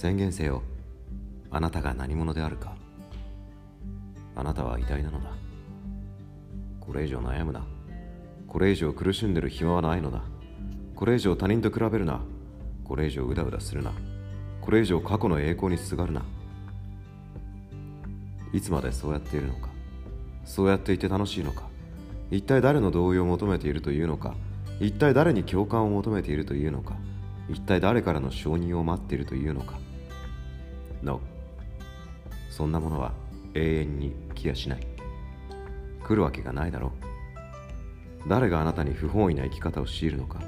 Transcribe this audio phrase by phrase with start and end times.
[0.00, 0.62] 宣言せよ。
[1.50, 2.74] あなたが何者であるか。
[4.34, 5.30] あなたは偉大なのだ。
[6.80, 7.66] これ以上悩むな。
[8.48, 10.22] これ以上苦しんでる暇はないのだ。
[10.96, 12.22] これ以上他人と比べるな。
[12.82, 13.92] これ以上うだうだするな。
[14.62, 16.22] これ以上過去の栄光にすがるな。
[18.54, 19.68] いつまでそうやっているのか。
[20.46, 21.64] そうやっていて楽しいのか。
[22.30, 24.34] 一体誰の同意を求めているというのか。
[24.80, 26.94] 一体誰に共感を求めているというのか。
[27.50, 29.78] 一体誰からの承認を待っているというのか。
[31.02, 31.20] No
[32.50, 33.12] そんなものは
[33.54, 34.86] 永遠に来やしない。
[36.02, 38.28] 来るわけがないだろう。
[38.28, 40.40] 誰があなたに不本意な生き方を強いるのか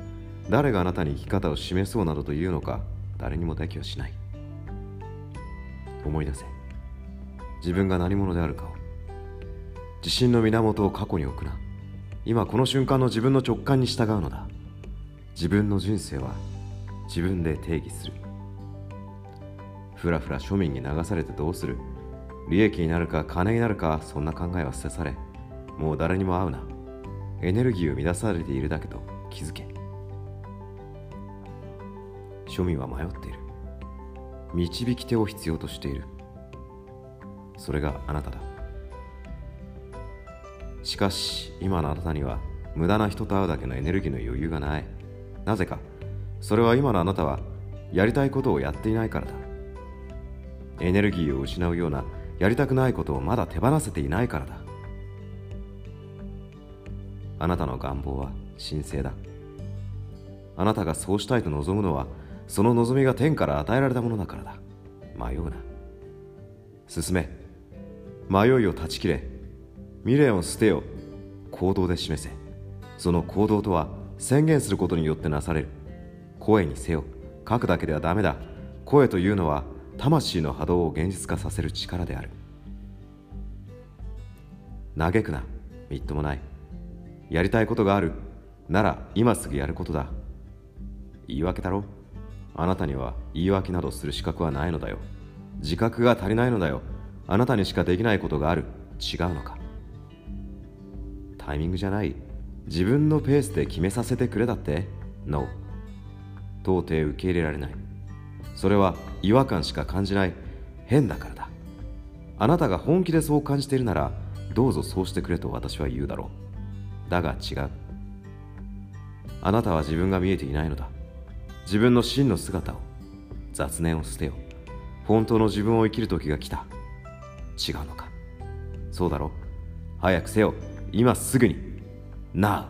[0.50, 2.80] 誰があなたに生き方を示そうなどというのか
[3.16, 4.12] 誰にもできはしない。
[6.04, 6.44] 思い出せ。
[7.60, 8.68] 自分が何者であるかを。
[9.98, 11.56] 自信の源を過去に置くな。
[12.24, 14.48] 今この瞬間の自分の直感に従うのだ。
[15.34, 16.34] 自分の人生は
[17.06, 18.12] 自分で定義する。
[20.02, 21.78] ふらふら庶民に流されてどうする？
[22.50, 25.14] 利益になるか金になるかそんな考えは捨てされ。
[25.78, 26.60] もう誰にも会うな。
[27.40, 29.64] エネルギーを乱されているだけと気づけ。
[32.48, 33.38] 庶民は迷っている。
[34.54, 36.02] 導き手を必要としている。
[37.56, 38.38] それがあなただ。
[40.82, 42.40] しかし今のあなたには
[42.74, 44.84] 無駄な人と会うだけのエネルギーの余裕がない。
[45.44, 45.78] なぜか。
[46.40, 47.38] それは今のあなたは
[47.92, 49.32] やりたいことをやっていないからだ。
[50.82, 52.04] エネルギーを失うような
[52.40, 54.56] やりたくないことをまだ手放せていないからだ。
[57.38, 59.12] あなたの願望は神聖だ。
[60.56, 62.06] あなたがそうしたいと望むのは
[62.48, 64.56] その望みが天から与えられたものだからだ。
[65.16, 65.56] 迷うな。
[66.88, 67.30] 進め。
[68.28, 69.24] 迷いを断ち切れ。
[70.00, 70.82] 未練を捨てよ。
[71.52, 72.30] 行動で示せ。
[72.98, 73.88] その行動とは
[74.18, 75.68] 宣言することによってなされる。
[76.40, 77.04] 声にせよ。
[77.48, 78.36] 書くだけではダメだ。
[78.84, 79.64] 声というのは
[79.98, 82.30] 魂の波動を現実化させる力である。
[84.96, 85.44] 嘆くな
[85.88, 86.40] みっともない。
[87.30, 88.12] やりたいことがある
[88.68, 90.06] なら今すぐやることだ。
[91.28, 91.84] 言い訳だろ？
[92.54, 94.98] あなたには言い訳などする資格はないのだよ。
[95.60, 96.82] 自覚が足りないのだよ。
[97.26, 98.64] あなたにしかできないことがある。
[99.00, 99.56] 違うのか。
[101.38, 102.14] タイミングじゃない。
[102.66, 104.88] 自分のペースで決めさせてくれだって
[105.26, 105.46] ？No
[106.62, 107.74] 到底受け入れられない。
[108.54, 110.34] それは違和感しか感じない
[110.86, 111.48] 変だからだ。
[112.38, 114.12] あなたが本気でそう感じているなら
[114.54, 116.30] どうぞそうしてくれと私は言うだろ
[117.08, 117.10] う。
[117.10, 117.70] だが違う。
[119.40, 120.88] あなたは自分が見えていないのだ。
[121.64, 122.76] 自分の真の姿を
[123.52, 124.32] 雑念を捨てよ
[125.04, 126.64] 本当の自分を生きる時が来た。
[127.56, 128.08] 違うのか。
[128.90, 129.30] そうだろ
[129.98, 130.54] 早くせよ。
[130.92, 131.56] 今すぐに。
[132.34, 132.66] Now